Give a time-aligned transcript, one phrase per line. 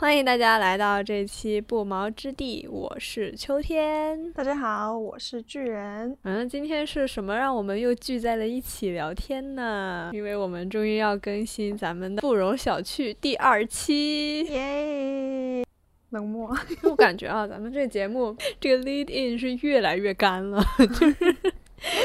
[0.00, 4.32] 欢迎大家来到这期不毛之地，我是秋天。
[4.32, 6.16] 大家好，我是巨人。
[6.22, 10.10] 嗯，今天是什么让我们又聚在了一起聊天呢？
[10.14, 15.66] 因为我们终于要更新咱们的不容小觑第二期，耶！
[16.08, 16.50] 冷漠。
[16.84, 21.36] 我感觉啊，咱们这节目这个 lead in 是越来越干了，就是。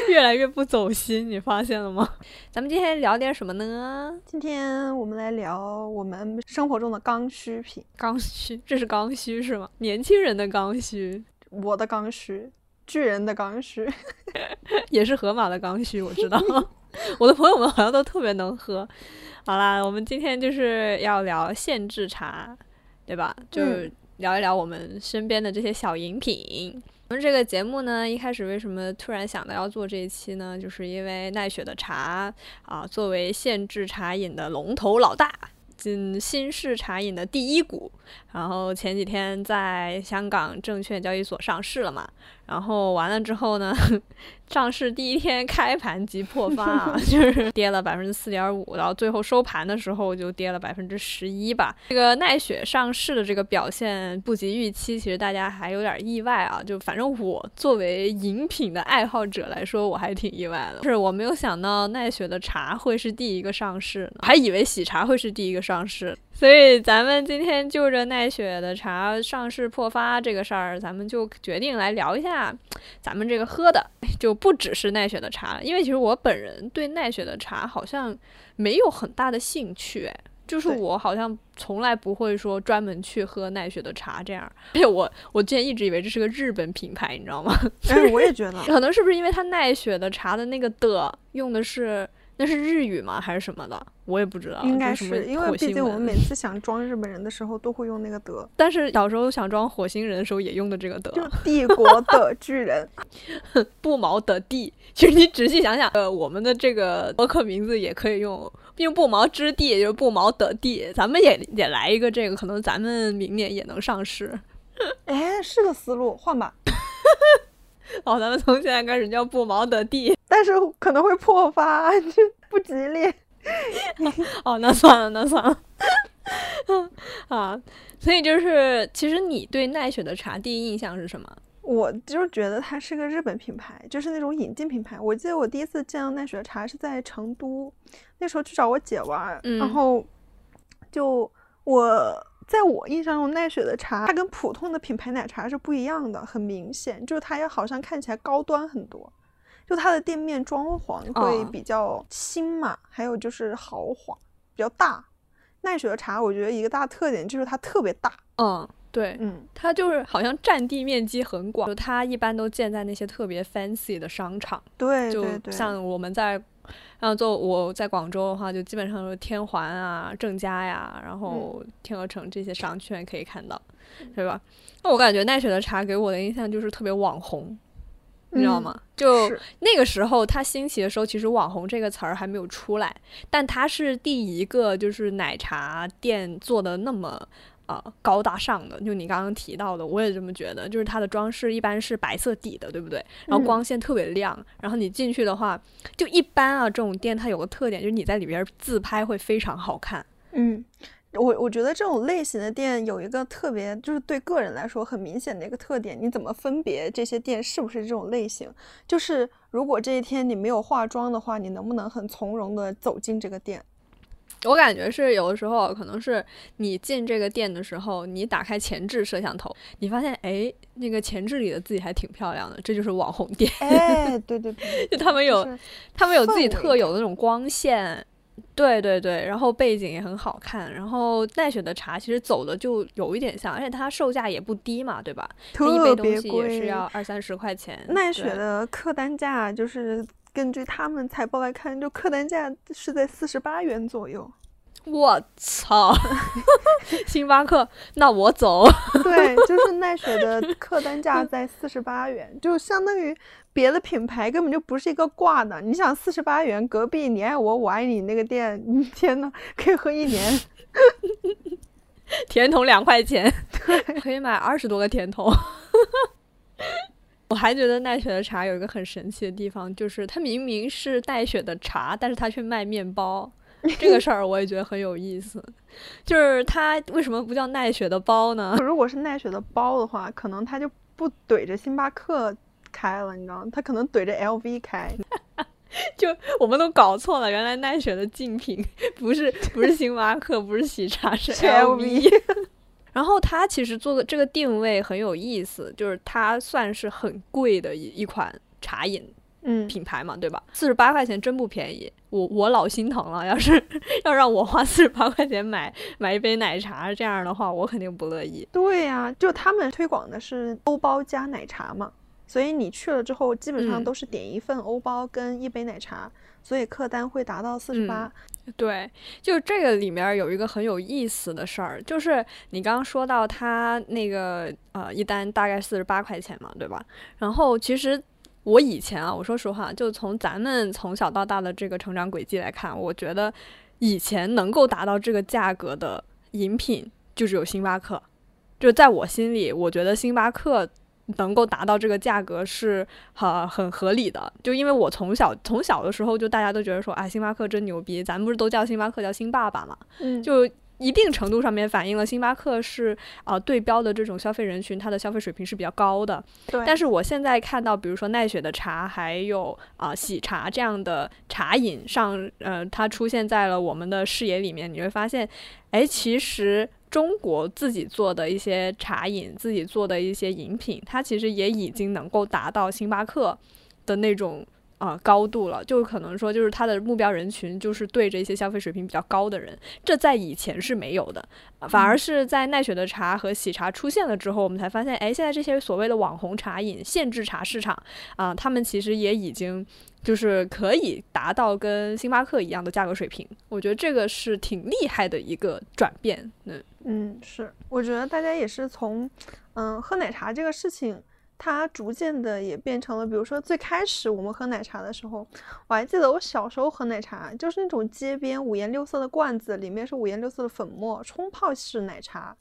[0.09, 2.07] 越来越不走心，你发现了吗？
[2.51, 4.13] 咱们今天聊点什么呢？
[4.25, 7.83] 今天我们来聊我们生活中的刚需品。
[7.97, 9.69] 刚需，这是刚需是吗？
[9.79, 12.49] 年轻人的刚需，我的刚需，
[12.85, 13.87] 巨人的刚需，
[14.89, 16.01] 也是河马的刚需。
[16.01, 16.39] 我知道，
[17.19, 18.87] 我的朋友们好像都特别能喝。
[19.45, 22.55] 好啦，我们今天就是要聊限制茶，
[23.05, 23.35] 对吧？
[23.49, 23.61] 就
[24.17, 26.81] 聊一聊我们身边的这些小饮品。
[27.07, 30.57] 我们这个节目呢，一开始为什么突然想到要做这一期呢？
[30.57, 35.31] 就是因为奈雪的茶啊，作为限制茶饮的龙头老大，
[35.77, 37.91] 进新式茶饮的第一股，
[38.33, 42.07] 然后前几天在香港证券交易所上市了嘛，
[42.47, 43.73] 然后完了之后呢？
[44.47, 51.75] 上市第一天开盘即破发啊， 就是跌了百分之四点五，然后最后收盘的时候就跌了百分之十一吧。
[51.89, 56.61] 这个奈雪上市的这个表现不及预期，其实大家还有点意外啊。
[56.61, 66.15] 就反正我作为饮品的爱好者来说，我还挺意外的，是我没有想到奈雪的茶会是第一个上市，还以为喜茶会是第一个上市。
[66.31, 72.53] 所以咱们今天就着奈雪的茶上市破发这个事儿，咱们就决定来聊一下
[73.01, 73.83] 咱们这个喝的
[74.19, 74.35] 就。
[74.35, 78.15] 不只是奈雪的茶，因为其实我本人对奈雪的茶好像
[78.57, 84.43] 没有很大的兴趣，哎，就是我好像从来不会说专门去喝奈雪的茶这样。
[84.73, 87.57] 而 且我我之前一直以为这是个日本品牌，你知道吗？
[87.89, 92.07] 哎，我也觉得， 可能是不是因为它奈雪的茶的那个的用的是。
[92.37, 93.21] 那是日语吗？
[93.21, 93.85] 还是什么的？
[94.05, 94.61] 我也不知道。
[94.63, 101.11] 应该是因为毕竟我们每次想装日本人的时候都会用那个德， 但是小时候想装火星人的时候也用的这个德。
[101.43, 102.87] 帝国的巨人，
[103.81, 104.73] 不毛的地。
[104.93, 110.91] 其实你仔细想想，呃，我们的这个博客名字也可以用，并不毛之地，也就是不毛的地。
[110.93, 114.37] 咱们也也来一个这个，可能咱们明年也能上市。
[115.05, 116.53] 哎，是个思路，换吧。
[118.03, 121.89] 好，咱们从现在开始叫不毛的地，但是可能会破发，
[122.51, 123.05] 不吉利。
[124.43, 125.57] 哦，那算了，那算了。
[127.29, 127.57] 啊，
[127.97, 131.37] 所以就是，其实你对奈雪的茶第一印象是什么？
[131.61, 134.99] 我就是觉得它是个日本品牌，就是那种引进品牌。
[134.99, 137.71] 我记得我第一次见到奈雪的茶是在成都，
[138.17, 140.05] 那时候去找我姐玩，然后
[140.91, 141.31] 就
[141.63, 142.27] 我。
[142.47, 149.11] 在我印象中，奈雪的茶它跟普通的品牌奶茶是不一样的，很明显，就是它也好像看起来高端很多，
[149.67, 154.15] 就它的店面装潢会比较新嘛，还有就是豪华，
[154.55, 155.03] 比较大。
[155.61, 158.13] 奈雪的茶，我觉得一个大特点就是它特别大。
[158.37, 164.61] 嗯，对，嗯，它就是好像占地面积很广，就它一般都建在那些特别 fancy 的商场。
[164.77, 166.41] 对，对，对，像我们在。
[166.99, 173.61] 然后做我在广州的话，就基本上是天环啊、正佳呀，然后天鹅城这些商圈可以看到，
[174.15, 174.41] 对吧？
[174.81, 177.55] 那我感觉奈雪的茶给我的印象就是特别网红，
[178.35, 178.79] 你知道吗？
[178.95, 179.29] 就
[179.59, 182.95] 那个时候它兴起的时候，其实“网红”这个词儿还没有出来，
[183.29, 187.27] 但它是第一个就是奶茶店做的那么。
[187.67, 190.69] 啊，高大上的，就你刚刚提到的，我也这么觉得。
[190.69, 193.03] 就是它的装饰一般是白色底的，对不对？
[193.25, 195.59] 然后光线特别亮，然后你进去的话，
[195.97, 196.69] 就一般啊。
[196.69, 200.05] 这种店它有个特点，就是你在里边自拍会非常好看。
[200.33, 200.63] 嗯，
[201.15, 205.97] 我我觉得这种类型的店有一个特别，就是对个人来说很明显的一个特点。
[205.99, 208.49] 你怎么分别这些店是不是这种类型？
[208.87, 213.63] 就是如果这一天你没有化妆的话，你能不能很从容的走进这个店？
[214.43, 216.23] 我感觉是有的时候，可能是
[216.57, 223.51] 你进这个店的时候，你打开前置摄像头，你发现哎，那个前置里的自己还挺漂亮的，这就是网红店。
[223.59, 225.47] 哎，对对对， 就他们有，
[225.95, 228.05] 他们有自己特有的那种光线，
[228.55, 230.73] 对对对，然后背景也很好看。
[230.73, 235.29] 然后奈雪的茶其实走的就有一点像，而且它售价也不低嘛，对吧？
[235.53, 237.85] 特别贵，也是要二三十块钱。
[237.89, 240.05] 奈雪的客单价就是。
[240.35, 244.29] 根据他们财报来看，就客单价是在四十八元左右。
[244.83, 245.93] 我操！
[247.07, 248.65] 星巴克，那我走。
[249.03, 253.15] 对，就是奈雪的客单价在四十八元，就相当于
[253.51, 255.59] 别的品牌根本就不是一个挂的。
[255.61, 258.63] 你想，四十八元，隔壁你爱我，我爱你那个店，
[258.93, 260.39] 天呐，可以喝一年。
[262.29, 263.33] 甜筒两块钱，
[264.03, 265.33] 可以买二十多个甜筒。
[267.29, 273.31] 我还觉得奈雪的茶有一个很神奇的地方，就是它明明是奈雪的茶，但是它却卖面包。
[273.79, 275.43] 这个事儿我也觉得很有意思。
[276.03, 278.55] 就是它为什么不叫奈雪的包呢？
[278.61, 282.35] 如果是奈雪的包的话，可能它就不怼着星巴克
[282.71, 283.47] 开了，你知道吗？
[283.51, 284.95] 它可能怼着 LV 开。
[285.97, 286.07] 就
[286.39, 288.63] 我们都搞错了，原来奈雪的竞品
[288.95, 292.09] 不是不是星巴克，不是喜茶，是 LV。
[292.93, 299.05] 然后它其实做的这个定位很有意思，就是它算是很贵的一一款茶饮。
[299.47, 300.41] 嗯，品牌嘛，对吧？
[300.51, 303.23] 四十八块钱真不便宜，我我老心疼了。
[303.25, 303.63] 要是
[304.03, 308.47] 要让我花四十八块钱买买一杯奶茶，这样的话，我肯定不乐意。
[308.51, 311.91] 对呀，就他们推广的是欧包加奶茶嘛，
[312.25, 318.11] 所以你去了之后，基本上都是点一份欧包跟一杯奶茶，所以客单会达到四十八。
[318.57, 318.89] 对，
[319.21, 326.83] 就这个里面有一个很有意思的事儿，就是你刚刚说到他那个呃一单大概四十八块钱嘛，对吧？
[327.19, 328.01] 然后其实。
[328.45, 333.31] 我以前啊，我说实话，就从咱们从小到大的这个成长轨迹来看，我觉得
[333.79, 338.01] 以前能够达到这个价格的饮品就只有星巴克。
[338.59, 340.67] 就在我心里，我觉得星巴克
[341.17, 344.31] 能够达到这个价格是很很合理的。
[344.41, 349.77] 就因为我从小从小的时候，就大家都觉得说，哎，星巴克真牛逼，咱们不是都叫星巴克叫星爸爸嘛？
[349.99, 350.47] 嗯，就。
[350.77, 356.23] 一定程度上面反映了星巴克是啊对标的这种消费人群，它的消费水平是比较高的。
[356.47, 356.63] 对。
[356.65, 365.27] 但是我现在看到，比如说奈雪的茶，还有啊喜茶这样的茶饮上，呃，它出现在了我们的视野里面，你会发现，
[365.71, 373.37] 哎，其实中国自己做的一些茶饮，自己做的一些饮品，它其实也已经能够达到星巴克
[373.85, 374.45] 的那种。
[374.85, 381.27] 啊，高度了，就可能说，就是他的目标人群就是对这些消费水平比较高的人，这在以前是没有的，
[381.67, 387.75] 反而是在奈雪的茶和喜茶出现了之后，我们才发现，哎，现在这些所谓的网红茶饮、限制茶市场
[388.15, 389.65] 啊，他们其实也已经
[390.03, 393.27] 就是可以达到跟星巴克一样的价格水平。
[393.49, 396.31] 我觉得这个是挺厉害的一个转变。
[396.45, 399.09] 嗯嗯，是，我觉得大家也是从
[399.55, 401.01] 嗯喝奶茶这个事情。
[401.37, 405.27] 它逐渐的也变成了，比如说最开始我们喝奶茶的时候，
[405.67, 412.35] 我还记得我小时候喝奶茶，就是那种街边五颜六色的罐子，里面是五颜六色的粉末，冲泡式奶茶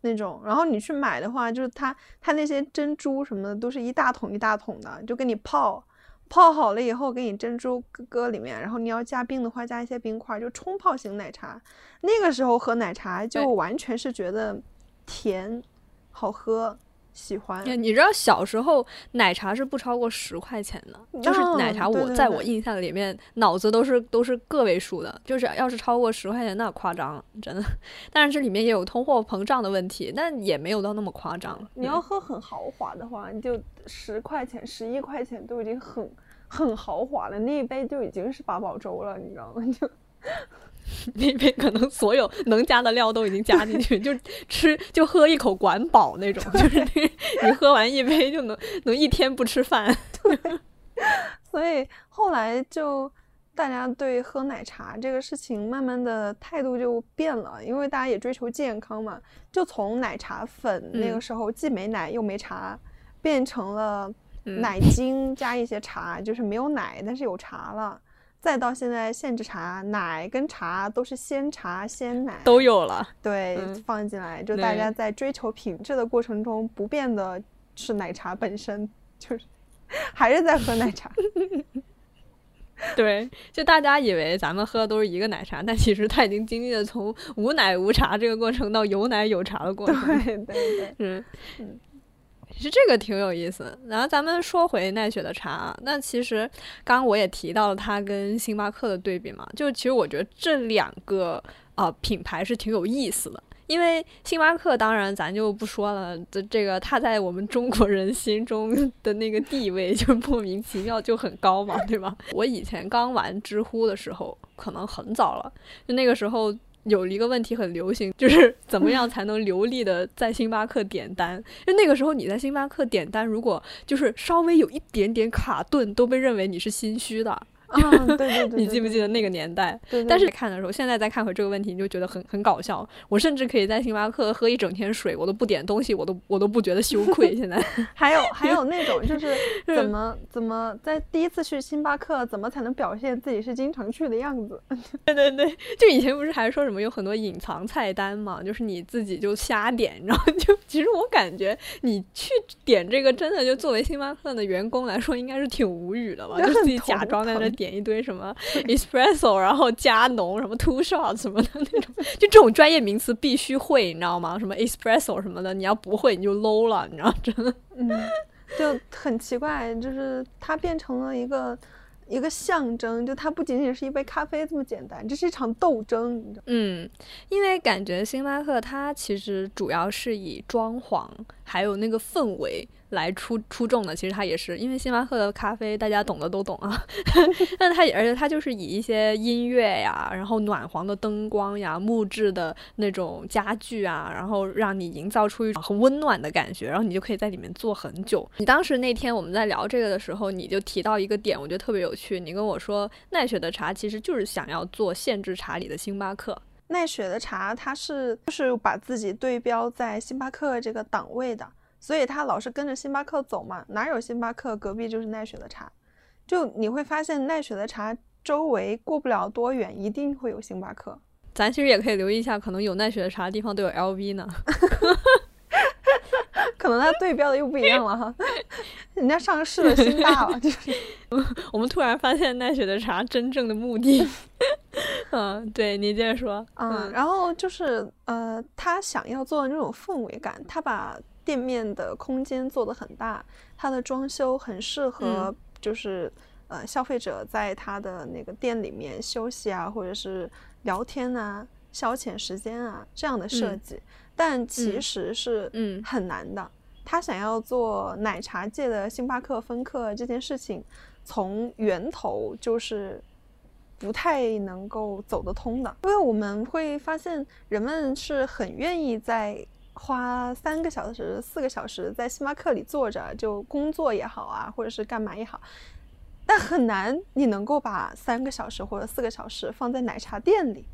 [0.00, 0.40] 那种。
[0.44, 5.84] 然后你去买的话，就是它它那些珍珠什么的都是一大桶一大桶的，就给你泡
[6.30, 11.60] 泡好了以后给你珍珠搁里面，然后你要加冰的话加一些冰块，就冲泡型奶茶。
[12.00, 14.58] 那个时候喝奶茶就完全是觉得
[15.04, 15.62] 甜，
[16.10, 16.78] 好喝。
[17.18, 27.62] 喜欢，你知道小时候奶茶是不超过十块钱的，就是奶茶我在我印象里面脑子都是都是个位数的，就是要是超过十块钱那夸张了，真的。
[28.12, 31.58] 但是这里面也有通货膨胀的问题，但也没有到那么夸张。
[31.74, 36.08] 你要喝很豪华的话，你就十块钱、十一块钱都已经很
[36.46, 39.66] 很豪华了，那一杯就已经是八宝粥了，你知道吗？
[39.72, 39.90] 就。
[41.14, 44.14] 那边可能所有能加的料都已经加进去，就
[44.48, 46.86] 吃就喝一口管饱那种，就是
[47.42, 49.96] 你喝完一杯就能能一天不吃饭。
[50.22, 50.38] 对，
[51.50, 53.10] 所以后来就
[53.54, 62.78] 大家对喝奶茶这个事情慢慢的态度就变了，因为大家也追求健康嘛，就从奶茶粉那个时候既没奶又没茶，
[63.20, 64.12] 变成了
[64.44, 68.00] 奶精加一些茶，就是没有奶但是有茶了。
[68.40, 77.42] 再到现在，限制茶奶跟茶都是鲜茶鲜奶都有了，对，放进来，就大家在追求品质的过程中，不变的
[77.74, 79.44] 是奶茶本身，就是
[80.14, 81.10] 还是在喝奶茶。
[82.94, 90.24] 对，就大家以为咱们喝的都是一个奶茶，但其实它已经经历了从无奶无茶这个过程到有奶有茶的过程。
[90.24, 91.24] 对对对，
[91.58, 91.80] 嗯
[92.58, 96.40] 其实这个挺有意思，然后咱们说回奈雪的茶，那其实
[96.82, 101.40] 刚刚我也提到了它跟星巴克的对比嘛，就其实我觉得这两个
[101.76, 108.74] 呃品牌是挺有意思的，因为星巴克当然咱就不说了，这这个它在我们中国人心中
[109.04, 112.12] 的那个地位就莫名其妙就很高嘛，对吧？
[112.32, 115.52] 我以前刚玩知乎的时候，可能很早了，
[115.86, 116.52] 就那个时候。
[116.88, 121.36] 有一个问题很流行，就是 怎么样才能流利的在星巴克点单？
[121.66, 127.40] 因为那个时候你在星巴克点单，如果就是稍微有一点点卡顿，都被认为你是心虚的。
[127.76, 129.78] 啊，对对对，你记不记得那个年代？
[129.90, 130.02] 对。
[130.04, 132.88] 但是看的时候，现在再看回这个问题，你就觉得很很搞笑。
[133.10, 137.36] 我甚至可以在星巴克喝一整天水，我都不点东西，我都我都不觉得羞愧。
[137.36, 137.62] 现在
[137.94, 139.34] 还有还有那种就是
[139.66, 144.58] 怎么怎么在第一次去星巴克，怎么才能表现自己是经常去的样子？
[145.04, 145.46] 对对对，
[145.78, 152.30] 就以前不是还说什么有很多隐藏菜单嘛，就是你自己就瞎点，然后就其实我感觉你去
[152.64, 156.40] 点这个，真的就作为星巴克的员工来说，应该是挺无语的吧？
[156.40, 157.57] 就自己假装在那。
[157.58, 158.34] 点一堆什么
[158.68, 164.38] espresso，然后加浓什么 two shots 什么的那种，就这种专业名词必须会，你知道吗？
[164.38, 167.52] 什么 espresso 什么的，你要不会你就 low 了，你知道真的。
[167.76, 167.88] 嗯，
[168.56, 171.58] 就很奇怪，就是它变成了一个。
[172.10, 176.88] 一个象征，就它不仅仅是一杯咖啡这么简单，这是一场斗争，你知道嗯，
[177.28, 181.06] 因为感觉星巴克它其实主要是以装潢
[181.44, 182.66] 还有那个氛围。
[182.90, 186.84] 来出出众的，其实它也是因为星巴克的咖啡，大家懂的都懂啊。
[187.58, 198.28] 但它而且它就是以一些音乐呀，然后暖黄的灯光呀，木质的那种家具啊，然后让你营造出一种很温暖的感觉，然后你就可以在里面坐很久。
[198.38, 202.18] 你当时那天我们在聊这个的时候，你就提到一个点，我觉得特别有趣。
[202.18, 206.40] 你跟我说，奈雪的茶其实就是想要做限制茶里的星巴克。
[206.68, 211.46] 奈雪的茶，它是就是把自己对标在星巴克这个档位的。
[211.80, 215.70] 所以他老是跟着星巴克走嘛，哪有星巴克隔壁就是奈雪的茶，
[216.26, 220.98] 就你会发现奈雪的茶周围过不了多远，一定会有星巴克。
[221.34, 224.26] 咱其实也可以留意一下，可能有奈雪的茶的地方都有 LV 呢。
[226.58, 228.12] 可能它对标的又不一样了哈，
[228.94, 230.72] 人家上市了，心大了，就是。
[231.52, 234.06] 我们突然发现奈雪的茶真正的目的。
[235.10, 236.44] 嗯，对你接着说。
[236.56, 240.98] 嗯，然后就是呃，他想要做的那种氛围感，他把。
[241.28, 243.22] 店面的空间做的很大，
[243.54, 246.10] 它的装修很适合，就是
[246.46, 250.30] 呃消费者在他的那个店里面休息啊，或者是
[250.62, 253.78] 聊天啊、消遣时间啊这样的设计。
[254.16, 256.50] 但其实是嗯很难的。
[256.82, 260.64] 他想要做奶茶界的星巴克分克这件事情，
[261.04, 262.98] 从源头就是
[263.78, 269.46] 不太能够走得通的，因为我们会发现人们是很愿意在。
[269.78, 275.40] 花三个小时、四个小时在星巴克里坐着，就工作也好啊，或者是干嘛也好，
[276.26, 280.66] 但很难你能够把三个小时或者四个小时放在奶茶店里。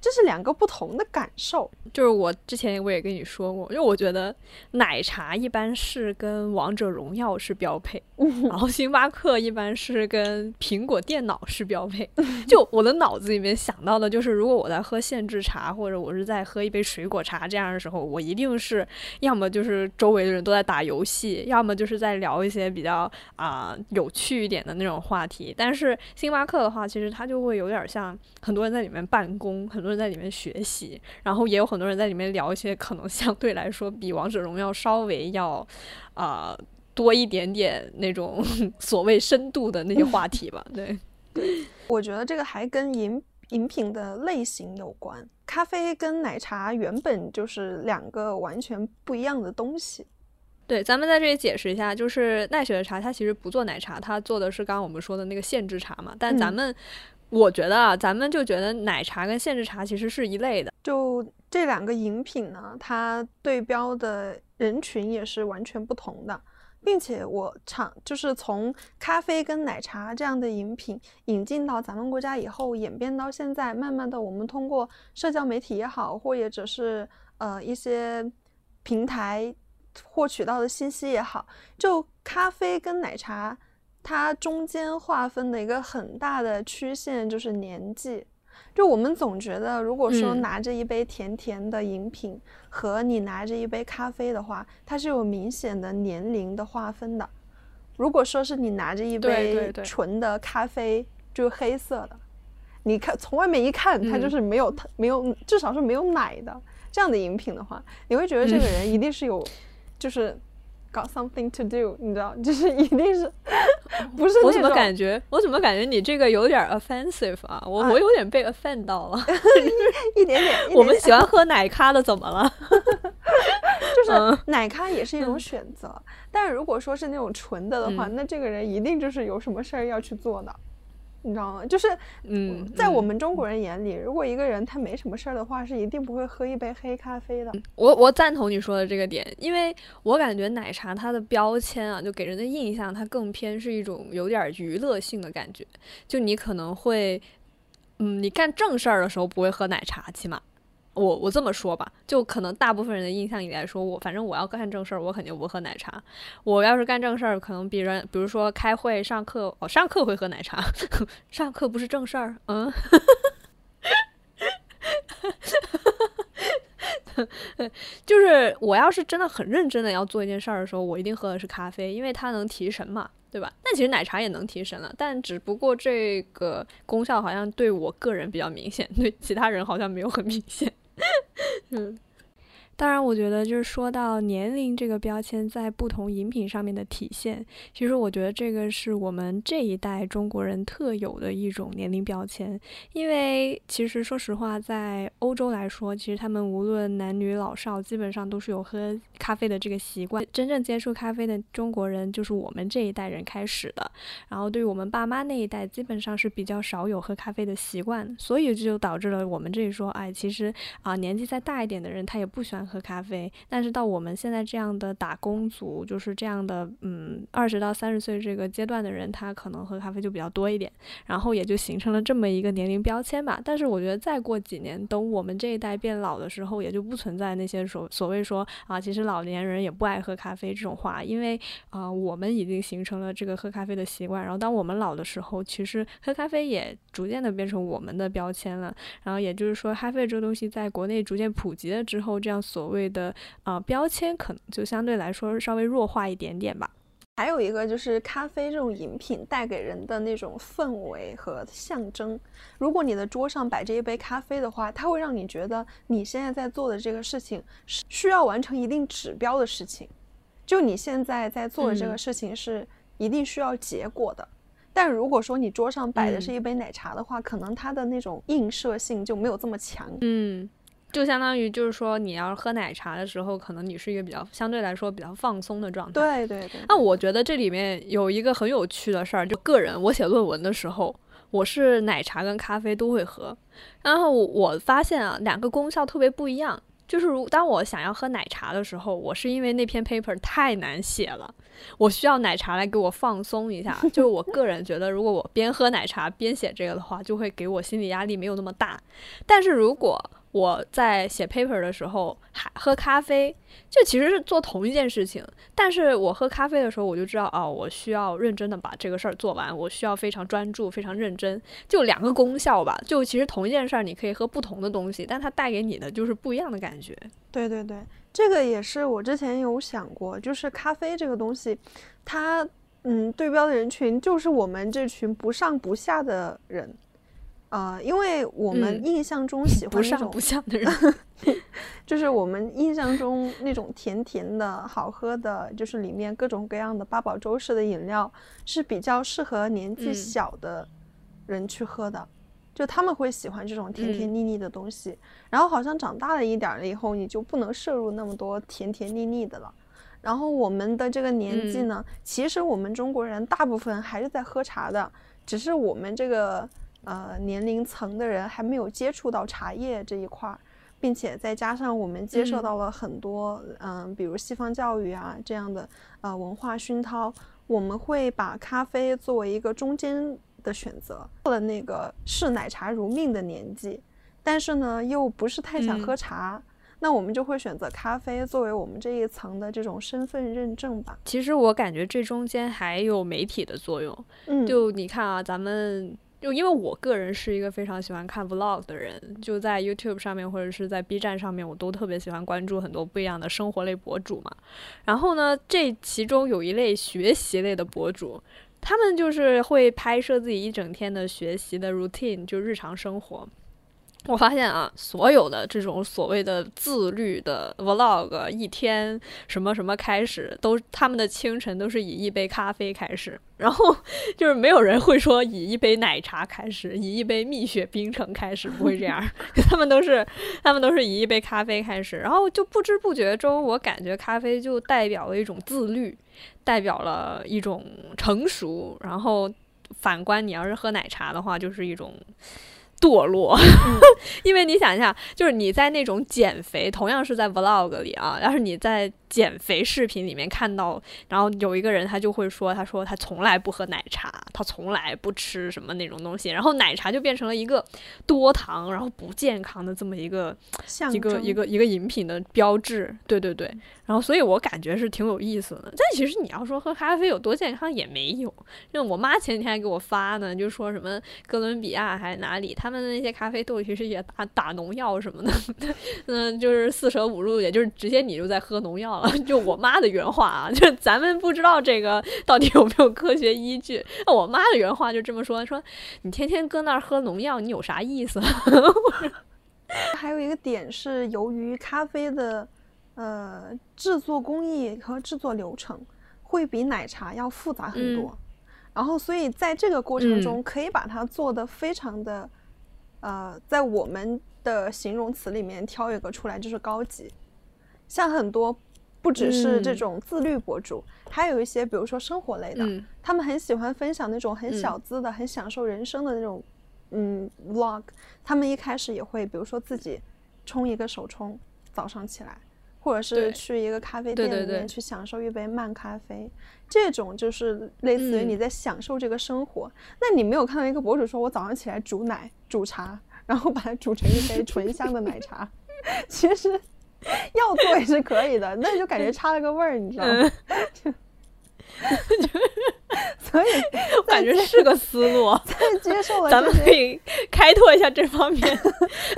[0.00, 4.34] 这是两个不同的感受，就是我之前我也跟你说过，因为我觉得
[4.72, 8.02] 奶茶一般是跟王者荣耀是标配，
[8.48, 12.08] 然后星巴克一般是跟苹果电脑是标配。
[12.46, 18.86] 就我的脑子里面想到的就是，如果我在喝限制茶，或者我是在喝一杯水果茶这样的时候，我一定是
[19.20, 25.54] 要么就是周围的人都在打游戏，要么就是在聊一些比较啊有趣一点的那种话题。
[25.56, 30.02] 但是星巴克的话，其实它就会有点像很多人在里面办公，很多人。
[30.02, 35.64] 在里面学习，然后也有很多人在里面聊一些可能相对来说比王者荣耀稍微要
[36.14, 36.58] 啊
[36.92, 38.44] 多一点点那种
[38.80, 40.66] 所谓深度的那些话 题吧。
[40.74, 40.98] 对，
[41.86, 45.24] 我觉得这个还跟饮饮品的类型有关。
[45.46, 50.04] 咖啡跟奶茶原本就是两个完全不一样的东西。
[50.66, 56.16] 对，咱们在这里解释一下，就是奈雪的茶，它其实不做奶茶，它做的是刚刚我们说的那个限制茶嘛。
[56.18, 56.74] 但咱们。
[57.32, 60.70] 我觉得啊，咱们就觉得奶茶跟限制茶其实是一类的。
[60.82, 66.38] 就这两个饮品呢，它对标的人群也是完全不同的，
[66.84, 77.08] 并且我尝就是从咖啡跟奶茶这样的饮品引进到咱们国家以后，演变到现在，慢慢的我们通过社交媒体也好，或者只是
[77.38, 78.30] 呃一些
[78.82, 79.54] 平台
[80.04, 81.46] 获取到的信息也好，
[81.78, 83.56] 就咖啡跟奶茶。
[84.02, 88.26] 它中间划分的一个很大的曲线就是年纪，
[88.74, 97.28] 就我们总觉得，如果说拿着一杯甜甜的饮品和你拿着一杯咖啡的话，它是有明显的年龄的划分的。
[97.96, 102.16] 如果说是你拿着一杯纯的咖啡，就是黑色的，
[102.82, 109.46] 你看从外面一看，它就是没有没有，至少是没有奶的这样的饮品的话，你会觉得这个人一定是有，
[109.96, 110.36] 就是。
[110.92, 113.30] Got something to do，你知道，就是一定是，
[114.16, 117.62] 不是我怎么感觉，我怎么感觉你这个有点 offensive 啊？
[117.66, 119.18] 我我有点被 offend 到了，
[120.16, 120.54] 一点点。
[120.74, 122.52] 我们喜欢喝奶咖的怎么了？
[123.96, 125.94] 就是奶咖也是一种选择，
[126.30, 130.54] 但是如果说是那种纯的的话，那这个人一定就是有什么事儿要去做的。
[131.22, 131.66] 你知道吗？
[131.66, 131.88] 就是，
[132.24, 137.52] 嗯，在我们中国人眼里，如果一个人他没什么事儿的话，是一定不会喝一杯黑咖啡的。
[137.76, 145.66] 我我赞同你说的这个点，因为我感觉奶茶它的标签啊，就给人的印象，它更偏是一种有点娱乐性的感觉。
[146.08, 147.20] 就你可能会，
[147.98, 150.40] 嗯，你干正事儿的时候不会喝奶茶，起码。
[150.94, 156.02] 我我这么说吧，就可能大部分人的印象里来说，我反正我要干正事儿，我肯定不喝奶茶。
[156.44, 160.62] 我要是干正事儿，可能比人，比如说开会、上课，哦，上课会喝奶茶，
[161.30, 162.72] 上课不是正事儿，嗯。
[168.06, 173.52] 就是我要是真的很认真的要做一件事儿的时候，我一定喝的是咖啡，因为它能提神嘛，对吧？
[173.62, 180.72] 但其实奶茶也能提神了，但只不过这个功效好像对我个人比较明显，对其他人好像没有很明显。
[181.70, 181.98] 嗯。
[182.82, 192.60] 当然，我觉得就是说到年龄这个标签在不同饮品上面的体现，其实我觉得这个是我们这一代中国人特有的一种年龄标签。
[192.92, 200.26] 因为其实说实话，在欧洲来说，其实他们无论男女老少，基本上都是有喝咖啡的这个习惯。
[200.32, 203.88] 真正接触咖啡的中国人，就是我们这一代人开始的。
[204.28, 212.71] 然后对于我们爸妈那一代，基本上是比较少有喝咖啡的习惯，所以这就导致了我们这里说，哎，其实啊，年纪再大一点的人，他也不喜欢。
[212.72, 220.72] 喝咖啡，但是到我们现在这样的打工族，就是这样的，嗯，二十到三十岁这个阶段的人，他可能喝咖啡就比较多一点，
[221.04, 223.38] 然后也就形成了这么一个年龄标签吧。
[223.44, 234.22] 但是我觉得再过几年，等我们这一代变老的时候，也就不存在那些所所谓说啊，其实老年人也不爱喝咖啡这种话，因为啊，我们已经形成了这个喝咖啡的习惯。
[234.22, 238.74] 然后当我们老的时候，其实喝咖啡也逐渐的变成我们的标签了。
[239.02, 242.42] 然后也就是说，咖啡这个东西在国内逐渐普及了之后，这样。
[242.42, 243.14] 所谓的
[243.44, 246.70] 啊标签可能就相对来说稍微弱化一点点吧。
[247.16, 252.18] 还有一个就是咖啡这种饮品带给人的那种氛围和象征。
[252.56, 259.86] 如果你的桌上摆着一杯咖啡的话，它会让你觉得你现在在做的这个事情是需要完成一定指标的事情，
[260.46, 262.66] 就你现在在做的这个事情是
[262.96, 264.26] 一定需要结果的。
[264.72, 269.86] 但如果说你桌上摆的是一杯奶茶的话，可能它的那种映射性就没有这么强。
[270.00, 270.48] 嗯。
[270.92, 275.92] 就相当于就是说，你要喝奶茶的时候，可能你是一个比较相对来说比较放松的状态。
[275.92, 276.60] 对对对。
[276.68, 280.94] 那我觉得这里面有一个很有趣的事儿，就个人我写论文的时候，
[281.30, 283.36] 我是奶茶跟咖啡都会喝，
[283.82, 286.62] 然后我发现啊，两个功效特别不一样。
[286.88, 291.34] 就是如当我想要喝奶茶的时候，我是因为那篇 paper 太难写了，
[291.78, 293.74] 我需要奶茶来给我放松一下。
[293.90, 298.78] 就是我个人觉得，如果我边喝奶茶边写这个的话，就会给我心理压力没有那么大。
[299.24, 299.98] 但是如果
[300.32, 303.34] 我在写 paper 的时候还喝咖啡，
[303.68, 305.22] 就其实是做同一件事情。
[305.54, 311.40] 但是我喝咖啡的时候，我就知道哦，我需要认真的把这个事儿做完，我需要非常专注、非常认真。
[311.68, 316.96] 就两个功效吧，就其实同一件事儿，你可以喝不同的东西，但它带给你的就是不一样的感觉。
[317.30, 317.76] 对对对，
[318.10, 321.58] 这个也是我之前有想过，就是咖啡这个东西，
[322.06, 322.48] 它
[322.84, 326.74] 嗯对标的人群就是我们这群不上不下的人。
[327.52, 330.72] 呃，因为我们印象中喜欢那种不像的人，
[331.84, 338.10] 就是我们印象中那种甜甜的好喝的，就是里面各种各样的八宝粥式的饮料
[338.46, 340.66] 是比较适合年纪小的
[341.26, 342.08] 人去喝的，
[342.54, 344.96] 就他们会喜欢这种甜甜腻腻的东西。
[345.28, 349.52] 然后好像长大了一点了以后，你就不能摄入那么多甜甜腻腻的了。
[350.00, 354.90] 然后我们的这个年纪呢，其实我们中国人大部分还是在喝茶的，
[355.26, 356.48] 只是我们这个。
[356.84, 360.38] 呃，年龄层的人还没有接触到茶叶这一块儿，
[360.80, 365.68] 并且再加上我们接受到了很多，嗯，比如西方教育啊这样的
[366.00, 367.14] 呃文化熏陶，
[367.46, 371.08] 我们会把咖啡作为一个中间的选择。
[371.22, 373.80] 到了那个视奶茶如命的年纪，
[374.24, 376.42] 但是呢又不是太想喝茶，
[376.80, 380.98] 那我们就会选择咖啡作为我们这一层的这种身份认证吧。
[381.04, 385.96] 其实我感觉这中间还有媒体的作用，嗯，就你看啊，咱们。
[386.22, 394.30] 就因为我个人是一个非常喜欢看 vlog 的人，就在 YouTube 上面或者是在 B 站上面，我都特别喜欢关注很多不一样的生活类博主嘛。
[394.84, 398.22] 然后呢，这其中有一类学习类的博主，
[398.60, 403.28] 他们就是会拍摄自己一整天的学习的 routine，就日常生活。
[404.06, 413.76] 我发现啊，所有的这种所谓的自律的 vlog，一天什么什么开始，都他们的清晨都是以一杯咖啡开始，然后
[414.16, 419.00] 就是没有人会说以一杯奶茶开始，以一杯蜜雪冰城开始，不会这样，
[419.48, 420.04] 他们都是
[420.42, 425.96] 他们都是以一杯咖啡开始，然后就不知不觉中，我感觉咖啡就代表了一种自律，
[426.42, 427.64] 代表了一种
[427.96, 429.32] 成熟，然后
[429.78, 431.94] 反观你要是喝奶茶的话，就是一种。
[432.82, 433.38] 堕落，
[434.24, 447.62] 因为你想一下，就是你在那种减肥，同样是在 vlog 里啊，要是你在减肥视频里面看到，然后有一个人他就会说，他说他从来不喝奶茶，他从来不吃什么那种东西，然后奶茶就变成了一个
[448.06, 450.34] 多糖然后不健康的这么一个
[450.94, 452.96] 一个一个一个饮品的标志。
[453.06, 453.54] 对对对。
[453.84, 455.64] 然后，所以我感觉是挺有意思的。
[455.64, 458.32] 但其实你要说喝咖啡有多健康也没有。
[458.72, 465.32] 就我妈前几天还给我发呢，就说什么哥伦比亚还哪里，他们的那些咖啡豆其实也打打农药什么的。
[466.06, 469.01] 嗯，就是四舍五入，也就是直接你就在喝农药了。
[469.26, 473.84] 就我妈的原话啊，就咱们不知道这个到底有没有科学依据。
[474.06, 475.62] 那我妈的原话就这么说：说
[476.02, 478.20] 你天天搁那儿喝农药，你有啥意思？
[479.96, 482.48] 还有一个点是，由于咖啡的。
[482.94, 485.80] 呃，制作工艺和制作流程
[486.22, 488.14] 会比奶茶要复杂很多，
[488.74, 492.28] 然后所以在这个过程中可以把它做的非常的，
[493.00, 497.10] 呃，在我们的形容词里面挑一个出来就是高级。
[497.88, 498.54] 像很多
[499.02, 502.64] 不只是这种自律博主，还有一些比如说生活类的，
[503.02, 506.42] 他们很喜欢分享那种很小资的、很享受人生的那种
[506.92, 507.82] 嗯 vlog。
[508.24, 510.00] 他们一开始也会比如说自己
[510.46, 511.38] 冲一个手冲，
[511.72, 512.38] 早上起来。
[512.84, 516.28] 或者是去一个咖啡店里面去享受一杯慢咖啡，
[516.68, 519.70] 这种就是类似于你在享受这个生活。
[520.00, 525.48] 那你没有看到一个博主说，我早上起来煮奶、煮茶，然后把它煮成一杯 醇香的奶茶。
[526.08, 526.60] 其实
[527.34, 530.30] 要做也是可以的，那就感觉差了个味儿，你知道吗？
[533.18, 533.46] 所以
[533.96, 538.40] 我感觉是个思路， 再接受了，咱们可以开拓一下这方面。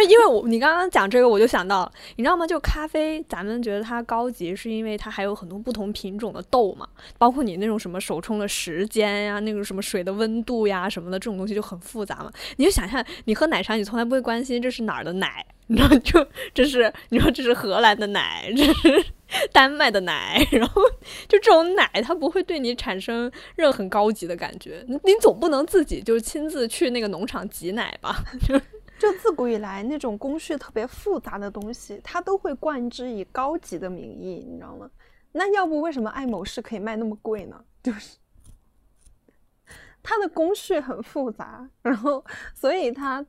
[0.09, 2.47] 因为我你刚刚讲这个，我就想到，你知道吗？
[2.47, 6.87] 就咖啡，咱们觉得它高级，是因为它还有很多不同品种的豆嘛，
[7.19, 12.31] 包括你那种什么手冲的时间呀，那种什么水的温度呀什么的，这种东西就很复杂嘛。
[12.57, 15.45] 你就想象，你喝奶茶，你从来不会关心这是哪儿的奶。
[15.67, 19.05] 你知道，就这是你说这是荷兰的奶，这是
[19.51, 20.83] 丹麦的奶，然后
[21.27, 24.85] 就这种奶，它不会对你产生任何高级的感觉。
[24.87, 28.23] 你你总不能自己就亲自去那个农场挤奶吧？
[28.47, 28.61] 就
[28.99, 34.91] 就自古以来那种工序特别复杂的东西，它都会冠之以高级的名义，你知道吗？
[35.33, 37.65] 那要不为什么爱某仕可以卖那么贵呢？
[37.83, 38.19] 就是
[40.03, 42.23] 它的工序很复杂，然后
[42.55, 43.25] 所以它。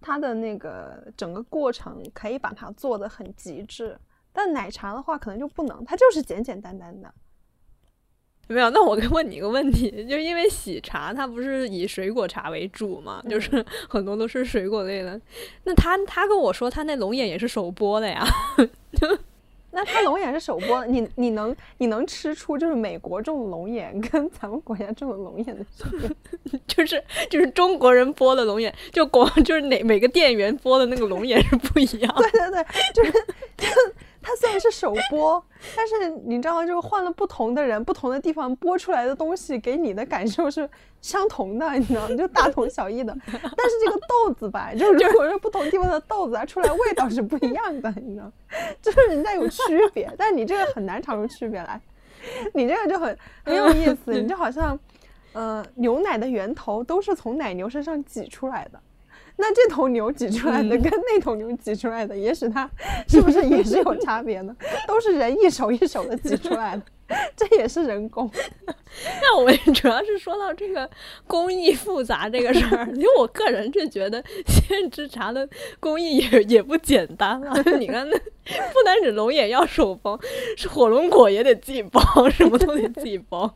[0.00, 3.98] 它的那个整个过程可以把它做的很极致，
[4.32, 7.12] 但奶茶的话可能就不能，它就是简简单单的。
[8.48, 15.20] 没有，那我问你一个问题，就因为喜茶它不是以水果茶为主嘛，就是 很多都是水果类的。
[15.64, 18.26] 那他他跟我说他那龙眼也是手剥的呀。
[19.72, 26.60] 那它龙眼是手剥，你你能你能吃出就是美国种龙眼跟 咱们国家种的龙眼的区别？
[26.66, 32.14] 就是就是中国人剥的龙眼，就国就是哪每个店员剥的那个龙眼是不一样。
[32.18, 33.12] 对对对，就是
[33.56, 33.66] 就。
[34.22, 35.42] 它虽然是首播，
[35.74, 40.68] 但是你知道，就是换了不同的人、不同的地方播出来的东西，给你的感受是
[41.00, 42.14] 相同的，你知道吗？
[42.14, 43.16] 就大同小异的。
[43.26, 48.30] 但是这个豆子吧，就是如果是不同地方的豆子啊，出来味道是不一样的，你知道，
[48.82, 49.60] 就是人家有区
[49.94, 51.80] 别，但你这个很难尝出区别来。
[52.52, 54.78] 你这个就很很有意思，你就好像，
[55.32, 58.78] 呃，牛奶的源头都是从奶牛身上挤出来的。
[59.40, 62.70] 那这头牛挤出来的跟那头牛挤出来的，也许它
[63.08, 64.54] 是不是也是有差别呢？
[64.86, 66.82] 都是人一手一手的挤出来的，
[67.34, 68.30] 这也是人工。
[69.22, 70.88] 那我们主要是说到这个
[71.26, 75.48] 工艺复杂这个事儿，因为我个人是觉得鲜制茶的
[75.78, 77.54] 工艺也也不简单了。
[77.78, 80.18] 你看，那不单指龙眼要手包，
[80.56, 82.00] 是火龙果也得自己包，
[82.30, 83.54] 什么都得自己包。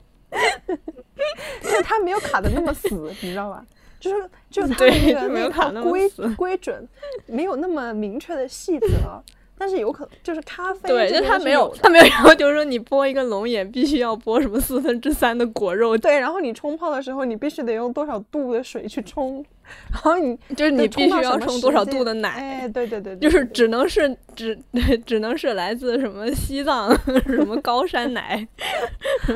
[1.62, 2.88] 就它没有卡的那么死，
[3.20, 3.64] 你知道吧？
[4.10, 6.86] 就是就是它那个那套规规准
[7.26, 8.86] 没有那么明确的细则，
[9.56, 19.44] 但是有可能就是咖啡，对，就它没有它没有要求说你剥一个龙眼必须要剥什么四分之三的果肉，对，然后你冲泡的时候你必须得用多少度的水去冲。
[19.92, 22.28] 然后你 就是你必须要冲多少度的奶？
[22.28, 24.58] 哎，对对对，就是只能是只
[25.06, 26.94] 只能是来自什么西藏
[27.26, 28.46] 什么高山奶，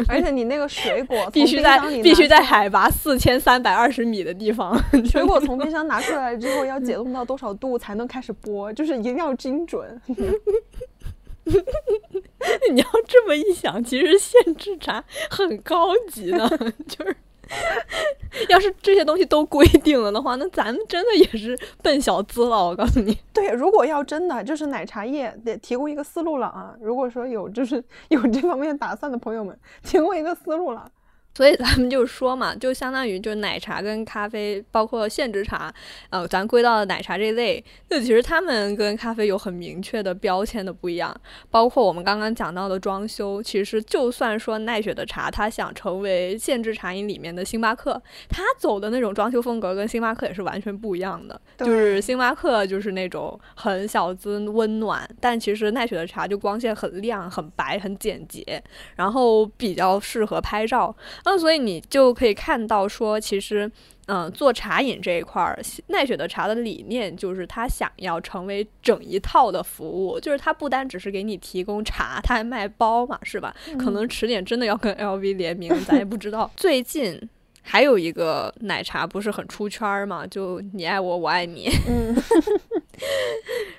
[0.09, 4.79] 而且你那个水果必须在必须在海拔四千三百二十米的地方，
[5.11, 8.73] 水果从冰箱拿出来之后要解冻到多少度才能开始剥？
[8.73, 10.01] 就是一定要精准。
[12.71, 16.47] 你要这么一想，其实现制茶很高级呢，
[16.87, 17.17] 就是。
[18.49, 22.67] 要是这些东西都规定了的话，那咱们真的也是笨小子了。
[22.67, 26.75] 我告诉你， 对，如果要真的就是奶茶业得提供一个思路了啊！
[26.81, 30.91] 如果说有就是有这方面打算的朋友们，提供一个思路了。
[31.35, 35.73] 所以咱们就说嘛，就相当于就奶茶跟咖啡，包括现制茶，
[36.11, 41.15] 呃，咱归到奶茶这类，那其实他们跟咖啡有很明确的标签的不一样。
[41.49, 51.41] 包括我们刚刚讲到的装修，其实就算说奈雪的茶，它想成为现制茶饮里面的星巴克，它走的那种装修风格跟星巴克也是完全不一样的。
[51.59, 58.61] 就是星巴克就是那种很小资温暖，但其实奈雪的茶就光线很亮、很白、很简洁，
[58.97, 60.93] 然后比较适合拍照。
[61.25, 63.71] 那所以你就可以看到，说其实，
[64.07, 73.55] 嗯，做茶饮这一块儿，奈雪的茶的理念就是他想要成为整一套的服务，就是他不单只是给你提供茶，他还卖包嘛，是吧？
[73.79, 76.51] 可能迟点真的要跟 LV 联名，咱也不知道。
[76.57, 77.21] 最近
[77.63, 80.27] 还有一个奶茶不是很出圈嘛？
[80.27, 81.69] 就你爱我，我爱你。
[81.89, 82.17] 嗯。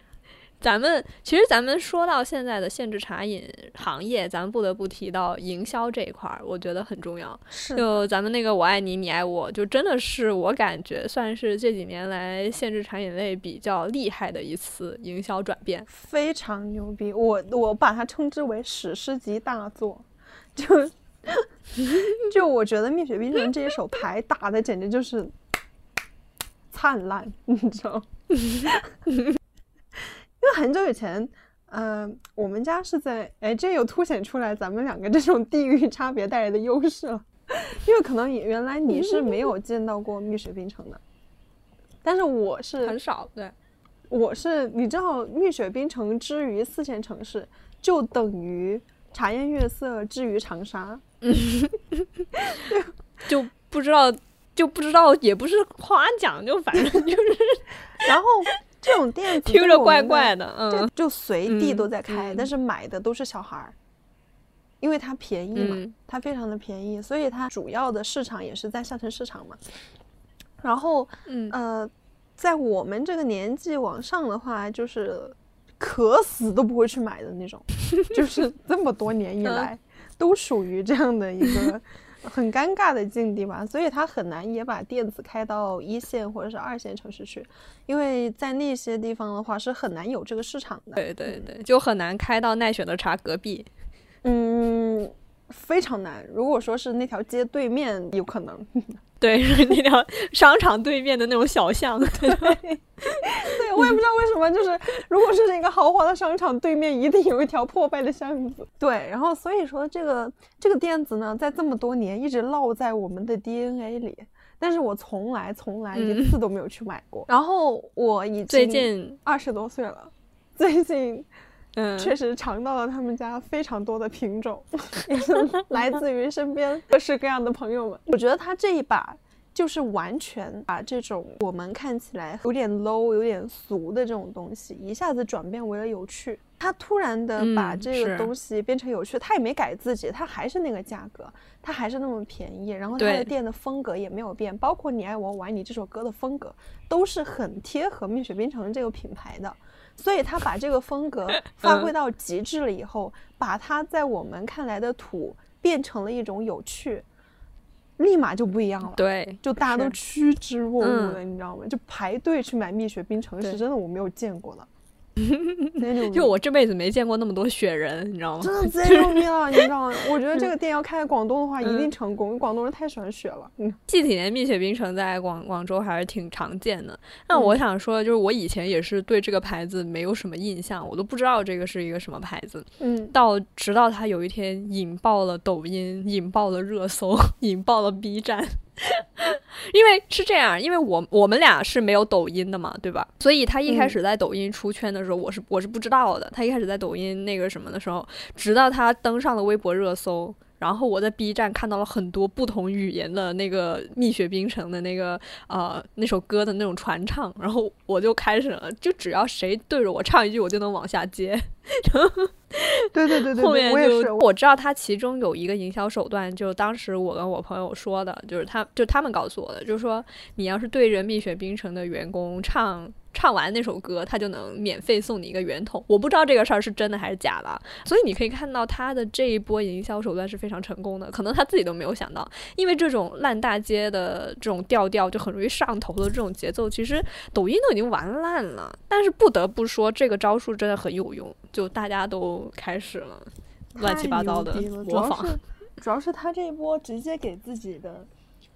[0.62, 7.40] 咱们其实，咱们说到现在的限制茶饮行业，咱们不得不提到营销这一块儿，我觉得很重要。
[7.78, 17.14] 就咱们那个“我爱你，你爱我”，就真的是我感觉算是这几年来限制茶饮类比较厉害的一次营销转变，非常牛逼。
[17.14, 20.04] 我我把它称之为史诗级大作，
[20.54, 20.66] 就
[22.34, 25.26] 就我觉得蜜雪冰城这一手牌打的简直就是
[26.70, 28.04] 灿烂，你知道。
[30.42, 31.28] 因为很久以前，
[31.70, 37.24] 呃，我们家是在，哎，这又凸显出来咱们两个这种地域差别带来的优势了。
[37.88, 41.02] 因为可能原来你是没有见到过蜜雪冰城的，
[42.04, 43.28] 但是我是很少。
[43.34, 43.52] 对，
[44.08, 47.46] 我是你知道，蜜雪冰城之于四线城市，
[47.82, 48.80] 就等于
[49.12, 50.98] 茶颜悦色之于长沙。
[53.28, 54.14] 就不知道，
[54.56, 57.38] 就不知道，也不是夸奖，就反正就是，
[58.08, 58.24] 然后。
[58.82, 63.74] 这种店听着怪怪的，嗯，就随地都在开，但是买的都是小孩儿，
[64.80, 69.58] 因为它便宜嘛，它非常的便宜，所以它主要的市场也是在下沉市场嘛。
[70.62, 71.08] 然后，
[71.52, 71.90] 呃，
[72.36, 75.30] 在我们这个年纪往上的话，就是
[75.78, 77.62] 渴死都不会去买的那种，
[78.16, 79.78] 就是这么多年以来
[80.18, 81.82] 都属于这样的一个。
[82.24, 87.46] 很尴尬的境地吧，所以他很难也把店子开到一线或者是二线城市去，
[87.86, 90.96] 因为在那些地方的话是很难有这个市场的。
[90.96, 93.66] 对对对，就很难开到奈雪的茶隔壁。
[94.24, 95.10] 嗯。
[95.50, 96.26] 非常难。
[96.34, 98.58] 如果说是那条街对面，有可能。
[99.20, 102.00] 对， 是那条商场对面的那种小巷。
[102.00, 108.66] 对，对我也不知道为什么，就是如果是一个豪华的商场对面，一定有一条破败的巷子。
[108.80, 114.18] 对，然后所以说这个这个店子呢，在这么多年一直烙在我们的 DNA 里，
[114.58, 117.26] 但是我从来从来一次都没有去买过。
[117.28, 120.10] 然后我已经最近二十多岁了，
[120.56, 121.26] 最近。
[121.80, 124.62] 嗯，确实尝到了他们家非常多的品种，
[125.08, 125.34] 也 是
[125.70, 128.00] 来自于身边各式各样的朋友们。
[128.08, 129.16] 我觉得他这一把
[129.54, 136.40] 就是完全把这种我们看起来有点 low、有点俗的这种东西，一下子转变为了有趣。
[136.62, 141.26] 他突然的把这个东西变成有趣，他也没改自己，他还是那个价格，
[141.62, 146.54] 他还是那么便宜，然后他的店的风格也没有变，包括《你爱我，我爱你》这首歌的风格
[146.90, 149.56] 都是很贴合蜜雪冰城这个品牌的。
[150.02, 157.04] 所以他把这个风格 发挥到极致了以后，把它在我们看来的土变成了一种有趣，
[157.98, 158.94] 立马就不一样了。
[158.96, 161.66] 对，就大家都趋之若鹜了，你知道吗？
[161.68, 164.68] 就排队去买蜜雪冰城是真的我没有见过的。
[166.14, 168.42] 就我这辈子没见过那么多雪人，你知道吗？
[168.44, 169.96] 真的贼牛逼了，你知道吗？
[170.10, 173.50] 我觉得这个店要开在广东的话，一定成功，广东人太喜欢雪了。
[173.58, 176.98] 嗯， 近几年蜜雪冰城在广广州还是挺常见的。
[177.28, 182.64] 那我想说，就是我以前也是对这个牌子没有什么印象，我都不知道这个是一个什么牌子。
[182.80, 188.46] 嗯，到直到它有一天引爆了抖音，引爆了热搜， 引爆了 B 站。
[189.74, 193.08] 因为是这样，因为我我们俩是没有抖音的嘛，对吧？
[193.20, 196.30] 所以他一开始在抖音出圈的时候，我是我是不知道的。
[196.34, 200.34] 他一开始在抖音那个什么的时候，直到他登上了微博热搜。
[200.60, 211.42] 然后我在 B 站看到了很多不同语言的那个蜜雪冰城的那个呃那首歌的那种传唱，然后我就开始了，就只要谁对着我唱一句，我就能往下接。
[212.92, 220.04] 对对对对，后面就我知道他其中有一个营销手段，就是当时我跟我朋友说的，就是他就他们告诉我的，就是说
[220.36, 222.92] 你要是对着蜜雪冰城的员工唱。
[223.12, 225.84] 唱完那首歌，他就能免费送你一个圆筒。
[225.88, 232.26] 我不知道这个事儿是真的还是假的，所以你可以看到他的这一波营销手段是非常成功的，可能他自己都没有想到。
[232.56, 238.72] 因为这种烂大街的这种调调，就很容易上头的这种节奏，其实抖音都已经玩烂了。
[238.88, 243.26] 但是不得不说，这个招数真的很有用，就大家都开始了
[243.76, 245.26] 乱七八糟的模仿。
[245.78, 248.06] 主要是他这一波直接给自己的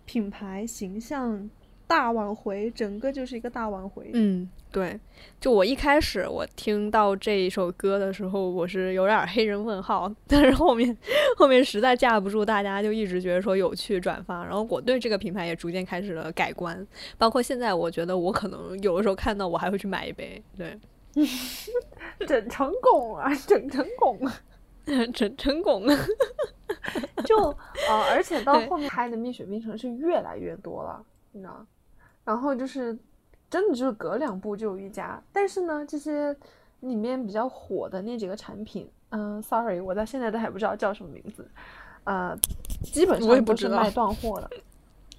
[0.05, 1.49] 品牌形象
[1.87, 4.09] 大挽回，整个就是一个大挽回。
[4.13, 4.99] 嗯，对。
[5.39, 10.97] 就我一开始我听到这一首歌的时候，我是有点黑人问号，但是后面
[11.37, 16.85] 后面实在架不住，大家就一直觉得说有趣转发，然后我对这个品牌也逐渐开始了改观。
[17.17, 20.41] 包括现在，我觉得我可能有的时候看到我还会去买一杯。
[20.57, 20.77] 对，
[22.28, 24.34] 整成功啊，整成功啊！
[25.13, 25.86] 成成功，
[27.26, 27.38] 就
[27.89, 31.65] 呃，而且到后面开的蜜雪冰城是越来越多了，你知道？
[32.26, 32.97] 然后就是
[33.49, 36.36] 真的就是隔两步就有一家，但是呢，这些
[36.82, 41.47] 里面比较火的那几个产品，嗯，sorry，我到现在都还不知道叫什么名字，
[42.04, 42.38] 呃，
[42.84, 44.49] 基本上都是卖断货的，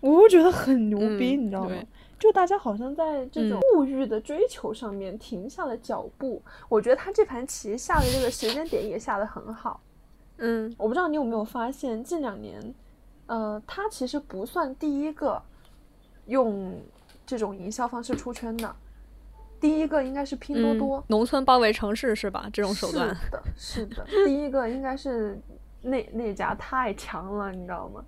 [0.00, 1.76] 我会觉得很牛逼，你知道吗？
[2.24, 9.78] 就大家好像在这种物欲的追求上面停下了脚步，我觉得他这盘棋下的这个时间点也下的很好。
[10.38, 12.74] 嗯，我不知道你有没有发现，近两年，
[13.26, 15.38] 呃，他其实不算第一个
[16.24, 16.80] 用
[17.26, 18.74] 这种营销方式出圈的，
[19.60, 21.04] 第一个应该是拼多多。
[21.08, 22.48] 农村包围城市是吧？
[22.50, 23.14] 这种手段。
[23.14, 25.38] 是的， 是的，第一个应该是
[25.82, 28.02] 那那家太强了，你知道吗？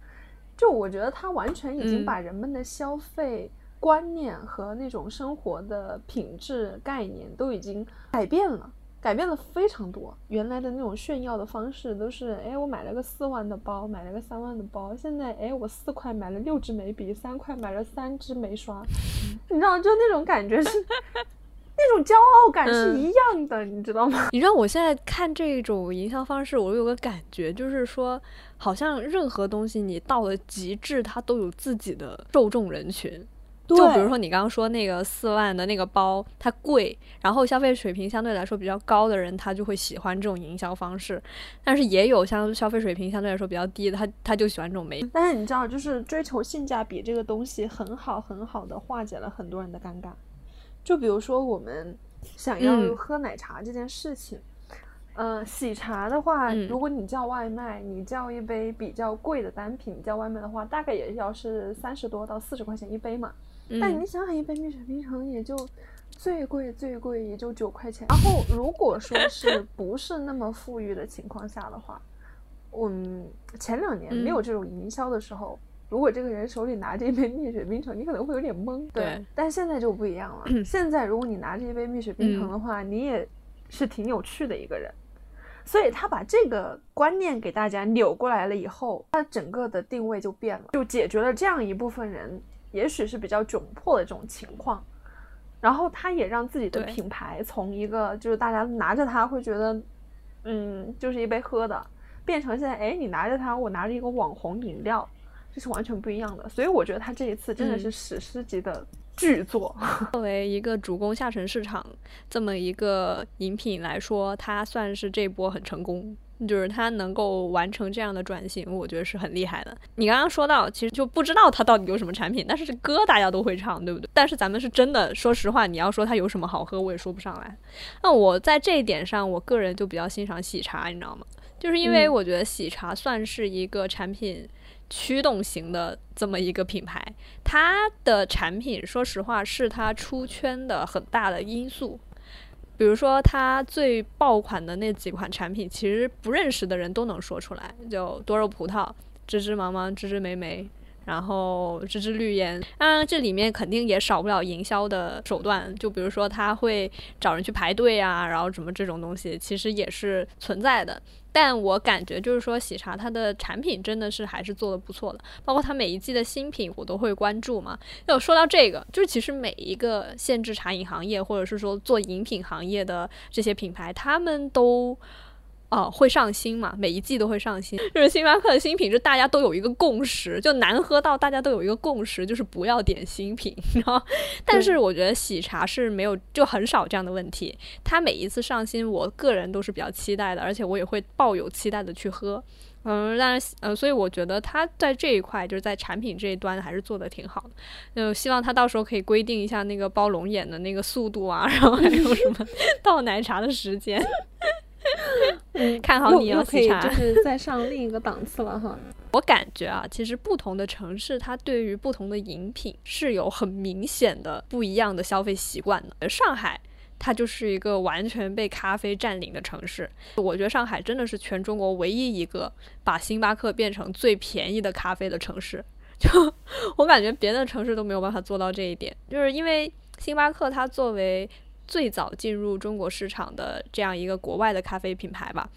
[0.57, 3.51] 就我觉得他完全已经把人们的消费。
[3.87, 8.69] 观念和那种生活的品质概念都已经改变了，
[9.01, 10.13] 改变了非常多。
[10.27, 14.93] 原来的那种炫耀的方式都是，哎，我买了个四万的包，买了个三万的包。
[14.97, 18.83] 现在，哎，我四块买了六支眉笔，三块买了三支眉刷。
[19.49, 20.85] 你知道，就那种感觉是，
[21.77, 24.31] 那种骄傲感是一样的，你知道吗？
[24.35, 28.21] 你知道，我现在看这种营销方式，我有个感觉，就是说，
[28.57, 33.25] 好像任何东西你到了极致，它都有自己的受众人群。
[33.75, 41.21] 就比如说你刚刚说那个四万的那个包，它贵，然后消费水平相对来说比较高的人，他就会喜欢这种营销方式。
[41.65, 45.03] 但是也有像消费水平相对来说比较低的，他他就喜欢这种没。
[45.13, 50.11] 但是你知道，就是追求性价比这个东西，很好很好的化解了很多人的尴尬。
[50.85, 51.99] 就比如说我们
[52.37, 54.39] 想要喝奶茶这件事情，
[55.15, 63.33] 嗯，喜茶的话，如果你叫外卖，你叫一杯比较贵的单品叫外卖的话，大概也要是三十多到四十块钱一杯嘛。
[63.81, 65.57] 但你想想，一杯蜜雪冰城也就
[66.11, 68.07] 最贵最贵也就九块钱。
[68.09, 72.01] 然后如果说是 不是那么富裕的情况下的话，
[72.73, 73.27] 嗯，
[73.59, 78.89] 前两年没有这种营销的时候，如果这个人手里拿着一杯蜜雪冰城，你可能会有点懵。
[78.93, 80.65] 对，但现在就不一样了。
[80.65, 83.29] 现在如果你拿着一杯蜜雪冰城的话，你也
[83.69, 84.93] 是挺有趣的一个人。
[85.65, 92.41] 所以他把这个观念给大家扭过来了以后，他整个的定位就变了，就解决了这样一部分人。
[92.77, 94.85] 也许是比较窘迫的这种情况，
[95.63, 99.81] 然后他也让自己的品牌从一个就是大家拿着它会觉得，
[100.45, 101.85] 嗯，就是一杯喝的，
[102.27, 105.09] 变成现在，哎，你拿着它，我拿着一个网红饮料，
[105.51, 106.47] 这是完全不一样的。
[106.51, 108.87] 所以我觉得他这一次真的是史诗级的
[109.17, 109.75] 巨作。
[110.13, 111.85] 作为一个主攻下沉市场
[112.29, 116.15] 这么一个饮品来说，它算是这波很成功。
[116.47, 119.77] 就是他能够完成这样的转型，我觉得是很厉害的。
[119.95, 124.09] 你刚刚说到，其实就不知道他到底有什么产品，但是这歌大家都会唱，对不对？
[124.13, 127.57] 但是咱们是真的，说实话，你要说它有什么好喝，我也说不上来。
[128.03, 131.25] 那我在这一点上，我个人就比较欣赏喜茶，你知道吗？
[131.59, 134.47] 就是因为我觉得喜茶算是一个产品
[134.91, 137.03] 驱动型的这么一个品牌，
[137.43, 141.99] 它的产品，说实话，是它出圈的很大的因素。
[142.77, 148.89] 比如说，它最爆款的那几款产品，其实不认识的人都能说出来，就多肉葡萄、
[149.27, 150.69] 枝枝芒芒、枝枝莓莓，
[151.07, 152.63] 然后芝芝绿颜。
[152.77, 161.01] 当然，这里面肯定也少不了营销的手段，就比如说他会找人去排队啊，然后什么这种东西，其实也是存在的。
[161.33, 167.79] 但我感觉就是说，喜茶它的产品真的是还是做的不错的，包括它每一季的新品我都会关注嘛。
[168.07, 174.99] 那说到这个，就是其实每一个限制茶饮行业或者是说做饮品行业的这些品牌，他们都。
[175.69, 176.75] 哦，会上新嘛？
[176.79, 183.55] 每一季都会上新，就是星巴克的新品，就大家都有一个共识，就难喝到大家都有一个共识，就是不要点新品。
[183.75, 184.01] 然后，
[184.45, 187.59] 但是我觉得喜茶是没有，就很少这样的问题。
[187.83, 192.43] 它每一次上新，我个人都是比较期待的，而且我也会抱有期待的去喝。
[192.89, 197.51] 嗯，但是，呃，所以我觉得它在这一块，就是在产品这一端还是做的挺好的。
[197.97, 202.47] 就希望它到时候可以规定一下那个包龙眼的那个速度啊，然后还有什么
[202.85, 204.01] 倒奶茶的时间。
[205.83, 208.79] 看好你哦，可以就是 再上另一个档次了哈。
[209.13, 216.09] 我感觉啊，其实不同的城市，它对于不同的饮品是有很明显的不一样的消费习惯的。
[216.09, 216.61] 上海
[216.99, 219.91] 它就是一个完全被咖啡占领的城市。
[220.17, 222.53] 我觉得上海真的是全中国唯一一个
[222.85, 225.65] 把星巴克变成最便宜的咖啡的城市。
[225.99, 226.11] 就
[226.77, 231.27] 我感觉别的城市都没有办法做到这一点，就是因为星巴克它作为
[231.67, 235.49] 最早进入中国市场的这样一个国外的咖啡品牌吧。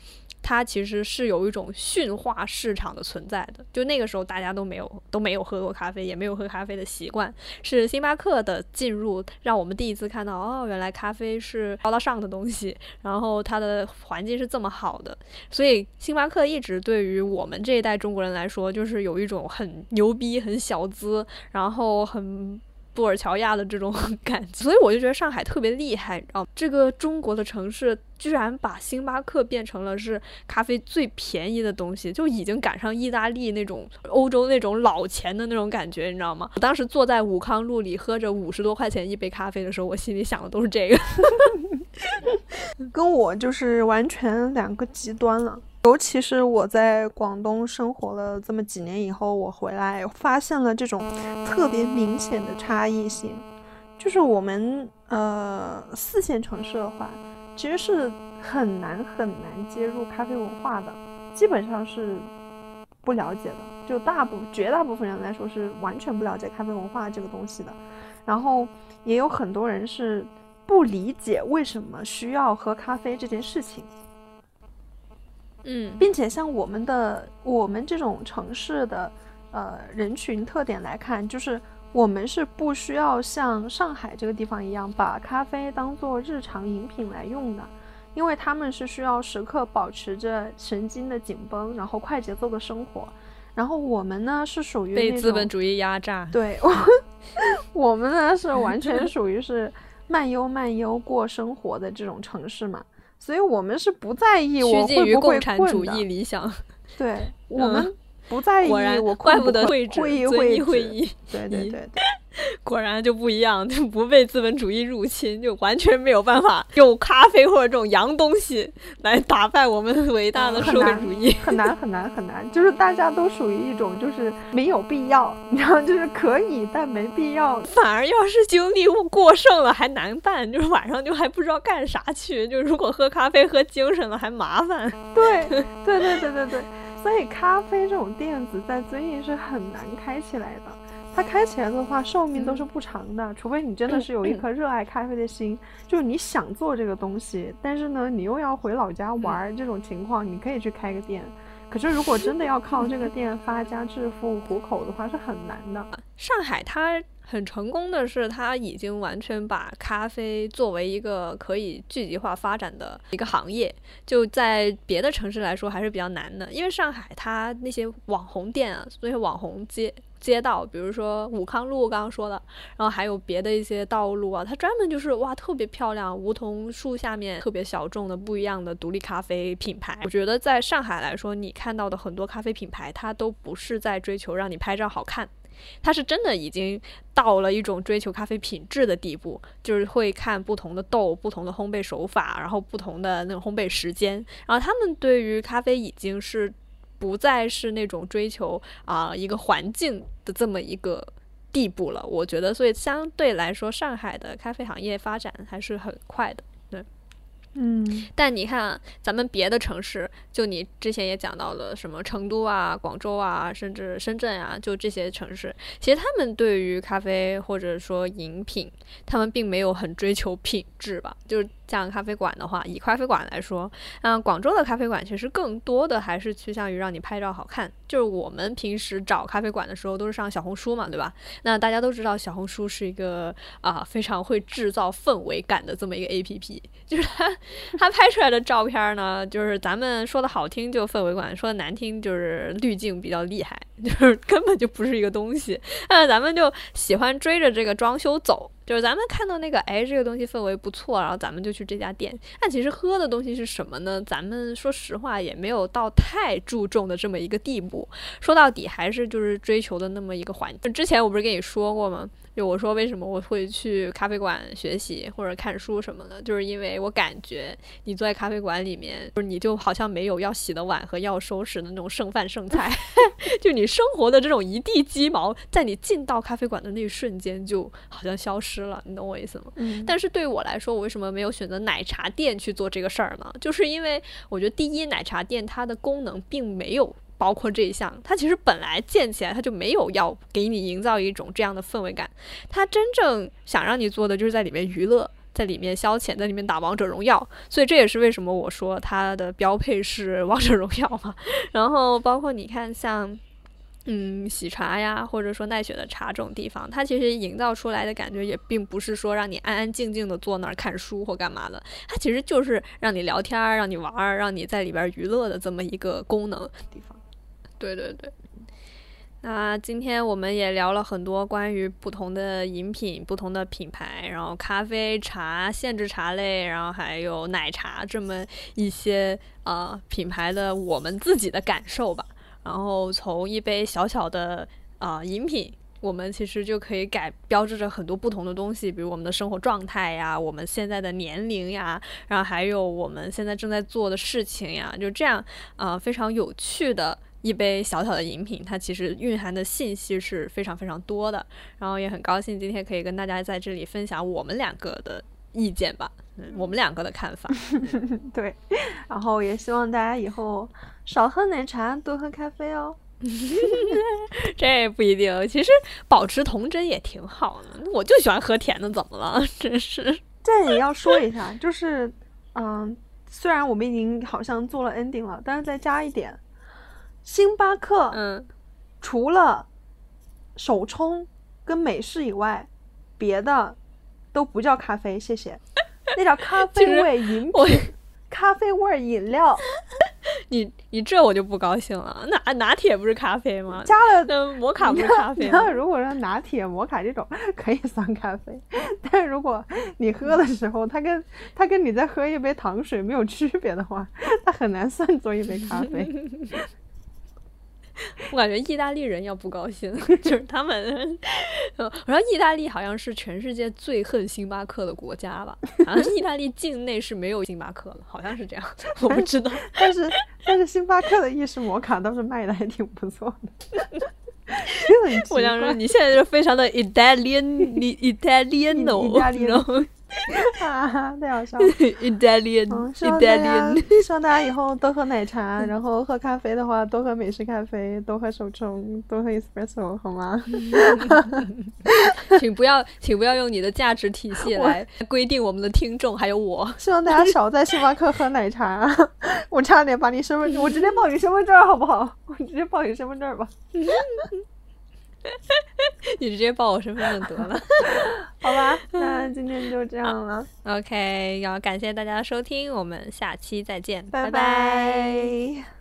[0.42, 7.32] 它其实是有一种驯化市场的存在的，就那个时候大家都没有都没有喝过咖啡，也没有喝咖啡的习惯，
[7.62, 15.16] 是星巴克的进入让我们第一次看到哦，原来咖啡是高大上的东西，然后它的环境是这么好的，
[15.52, 22.60] 所以星巴克一直对于我们这一代中国人来说，就是有一种很牛逼、很小资，然后很。
[22.94, 26.46] 布尔乔亚的这种 感觉，所以我就觉得上海特别厉害啊！
[26.56, 36.50] 这个中国的城市居然把星巴克变成了是咖啡最便宜的东西，就已经赶上意大利那种欧洲那种老钱的那种感觉，你知道吗？
[36.56, 40.98] 我当时坐在武康路里喝着五十多块钱一杯咖啡的时候，我心里想的都是这个，
[42.92, 45.60] 跟我就是完全两个极端了。
[45.90, 51.02] 尤其是我在广东生活了这么几年以后，我回来发现了这种
[51.48, 53.32] 特别明显的差异性。
[53.98, 57.10] 就是我们呃四线城市的话，
[57.56, 60.94] 其实是很难很难接入咖啡文化的，
[61.34, 62.16] 基本上是
[63.02, 63.56] 不了解的。
[63.88, 67.74] 就大部绝大部分人来说是完全不了解咖啡文化这个东西的。
[68.28, 68.68] 然后
[69.06, 70.24] 也有很多人是
[70.68, 73.84] 不理解为什么需要喝咖啡这件事情。
[75.64, 79.12] 嗯，并且像我们的我们这种城市的
[79.52, 81.60] 呃人群特点来看，就是
[81.92, 87.64] 我们是不需要像上海这个地方一样把咖啡当做日常饮品来用的，
[88.14, 93.08] 因为他们是需要时刻保持着神经的紧绷，然后快节奏的生活。
[93.56, 96.58] 然后我们呢是属于被资本主义压榨，对，
[97.74, 99.70] 我们呢是完全 属于是
[100.08, 102.82] 慢悠慢悠过生活的这种城市嘛。
[103.20, 105.94] 所以我们是不在意我会不会困的，
[106.98, 107.94] 对我们
[108.28, 111.88] 不在意我怪不得会议会会议，对对对。
[112.64, 118.72] 果然就不一样，就不被资本主义入侵，就完全没有办法用咖啡或者这种洋东西
[119.02, 121.36] 来打败我们伟大的社会主义。
[121.44, 127.60] 很难很难很难，就是大家都属于一种就是没有必要，然后就是可以但没必要。
[127.62, 132.48] 反而要是精力过剩了还难办，就是晚上就还不知道干啥去。
[132.48, 134.92] 就如果喝咖啡喝精神了还麻烦。
[135.14, 136.62] 对对对对对对，
[137.02, 140.72] 所以咖啡这种店子在遵义是很难开起来的。
[141.22, 151.22] 它开起来的话，寿命都是不长的，除非你真的是有一颗热爱咖啡的心，就是你想做这个东西，但是呢，你又要回老家玩这种情况，你可以去开个店。
[151.70, 155.86] 可是如果真的要靠这个店发家致富糊口的话，是很难的。
[156.16, 163.74] 上海它很成功的是，它已经完全把咖啡作为一个可以聚集化发展的一个行业，
[164.06, 169.94] 就在别的城市来说还是比较难的，因为上海它那些网红店啊，那些网红街。
[170.20, 172.36] 街道，比如说武康路，刚刚说的，
[172.76, 179.98] 然后还有别的一些道路啊，它专门就是哇，特别漂亮，梧桐树下面特别小众的不一样的独立咖啡品牌。
[180.04, 185.30] 我觉得在上海来说，你看到的很多咖啡品牌，它都不是在追求让你拍照好看，
[185.82, 186.80] 他是真的已经
[187.14, 194.14] 到了一种追求咖啡品质的地步，就是会看不同的豆、不同的烘焙手法，然后不同的那种烘焙时间，
[194.48, 196.54] 然后他们对于咖啡已经是。
[197.00, 201.02] 不再是那种追求啊一个环境的这么一个
[201.50, 206.44] 地步了，我觉得，所以相对来说，上海的咖啡行业发展还是很快的。
[207.62, 218.72] 嗯，但你看，咱们别的城市，就你之前也讲到了什么成都啊、广州啊，甚至深圳啊，就这些城市，其实他们对于咖啡或者说饮品，
[219.06, 221.18] 他们并没有很追求品质吧？
[221.28, 227.72] 就是像咖啡馆的话，以咖啡馆来说，嗯，广州的咖啡馆其实更多的还是趋向于让你拍照好看。
[227.88, 231.14] 就是我们平时找咖啡馆的时候，都是上小红书嘛，对吧？
[231.44, 237.30] 那大家都知道，小红书是一个啊非常会制造氛围感的这么一个 A P P， 就是它。
[237.78, 245.60] 它拍出来的照片呢，就是咱们说的好听就氛围感，说的难听就是滤镜比较厉害，就是根本就不是一个东西。
[245.90, 252.18] 那咱们就喜欢追着这个装修走，就是咱们看到那个，哎，这个东西氛围不错，然后咱们就去这家店。
[252.42, 254.02] 但其实喝的东西是什么呢？
[254.06, 257.88] 咱们说实话也没有到太注重的这么一个地步。
[258.20, 260.72] 说到底还是就是追求的那么一个环境。
[260.74, 262.10] 之前我不是跟你说过吗？
[262.40, 272.72] 就我说为什么我会去咖啡馆学习或者看书什么的，就是因为我感觉你坐在咖啡馆里面，就是你就好像没有要洗的碗和要收拾的那种剩饭剩菜，
[273.44, 279.52] 就你生活的这种一地鸡毛，在你进到咖啡馆的那一瞬间就好像消失了，你懂我意思吗？
[279.58, 283.30] 嗯，但是对于我来说，我为什么没有选择奶茶店去做这个事儿呢？
[283.42, 286.96] 就是因为我觉得第一，奶茶店它的功能并没有。
[287.20, 292.10] 包括这一项，它其实本来建起来，它就没有要给你营造一种这样的氛围感。
[292.50, 297.30] 它真正想让你做的，就是在里面娱乐，在里面消遣，在里面打王者荣耀。
[297.50, 301.14] 所以这也是为什么我说它的标配是王者荣耀嘛。
[301.52, 303.20] 然后包括你看，像
[303.86, 316.40] 嗯喜茶呀，或者说奈雪的茶这种地方，它其实营造出来的感觉也并不是说让你安安静静的坐那儿看书或干嘛的，它其实就是让你聊天儿、让你玩儿、让你在里边娱乐的这么一个功能
[316.72, 316.98] 地方。
[317.60, 318.12] 对对对，
[319.22, 332.06] 那今天我们也聊了很多关于不同的饮品、不同的品牌，然后咖啡、茶、限制茶类，然后还有奶茶这么一些呃品牌的我们自己的感受吧。
[332.46, 334.48] 然后从一杯小小的
[334.78, 345.24] 啊饮品，我们其实就可以改标志着很多不同的东西，比如我们的生活状态呀，我们现在的年龄呀，然后还有我们现在正在做的事情呀，就这样
[345.58, 346.98] 啊非常有趣的。
[347.22, 351.26] 一杯小小的饮品，它其实蕴含的信息是非常非常多的。
[351.58, 355.04] 然后也很高兴今天可以跟大家在这里分享我们两个的
[355.34, 357.30] 意见吧，嗯，我们两个的看法。
[358.14, 358.34] 对，
[358.88, 360.48] 然后也希望大家以后
[360.86, 362.76] 少喝奶茶，多喝咖啡哦。
[364.36, 365.50] 这不一定，其实
[365.88, 367.72] 保持童真也挺好的。
[367.72, 369.22] 我就喜欢喝甜的，怎么了？
[369.40, 370.00] 真是。
[370.22, 371.90] 这也要说一下，就是
[372.34, 372.76] 嗯，
[373.10, 376.18] 虽然我们已经好像做了 ending 了，但是再加一点。
[377.12, 378.24] 星巴克，嗯，
[378.80, 379.48] 除了
[380.38, 381.08] 手冲
[381.44, 382.48] 跟美式以外，
[383.00, 383.56] 别的
[384.14, 385.40] 都不叫咖啡，谢谢。
[385.98, 387.60] 那叫咖啡味饮品，
[388.12, 389.36] 咖啡味饮料。
[390.30, 392.08] 你你这我就不高兴了。
[392.26, 393.64] 拿拿铁不是咖啡吗？
[393.66, 395.50] 加了摩卡不是咖啡吗？
[395.50, 397.06] 如果说拿铁、摩卡这种
[397.36, 398.40] 可以算咖啡，
[398.92, 399.44] 但如果
[399.78, 401.04] 你喝的时候，它跟
[401.34, 403.88] 它跟你在喝一杯糖水没有区别的话，
[404.24, 405.92] 它很难算作一杯咖啡。
[408.12, 410.98] 我感觉意大利人要不高兴， 就是他们。
[411.58, 415.38] 然后意大利好像是全世界最恨星巴克的国家吧？
[415.66, 418.46] 好像意大利境内是没有星巴克了，好像是这样。
[418.82, 419.90] 我不知道，但是
[420.26, 423.30] 但是星巴克的意式摩卡倒是卖的还挺不错的。
[425.10, 429.00] 我想说，你现在就非常的 Italian，Italiano。
[429.00, 429.12] 哈
[430.40, 431.46] 哈， 太好笑了。
[431.82, 440.24] Italian，Italian， 希望大家以后多喝奶茶，然后喝咖啡的话多喝美式咖啡，多喝手冲，多喝 espresso，好吗？
[442.20, 446.50] 请不要，请不要用你的价值体系来规定我们的听众，还有我。
[446.58, 448.70] 希望大家少在星巴克喝奶茶。
[449.30, 451.96] 我差点把你身份证，我直接报你身份证好不好？
[452.06, 453.28] 我直接报你身份证吧。
[456.00, 457.40] 你直接报我身份证得了，
[458.22, 458.58] 好吧？
[458.72, 460.26] 那今天就这样了。
[460.44, 465.59] OK，要感谢大家的收听，我们下期再见，拜拜。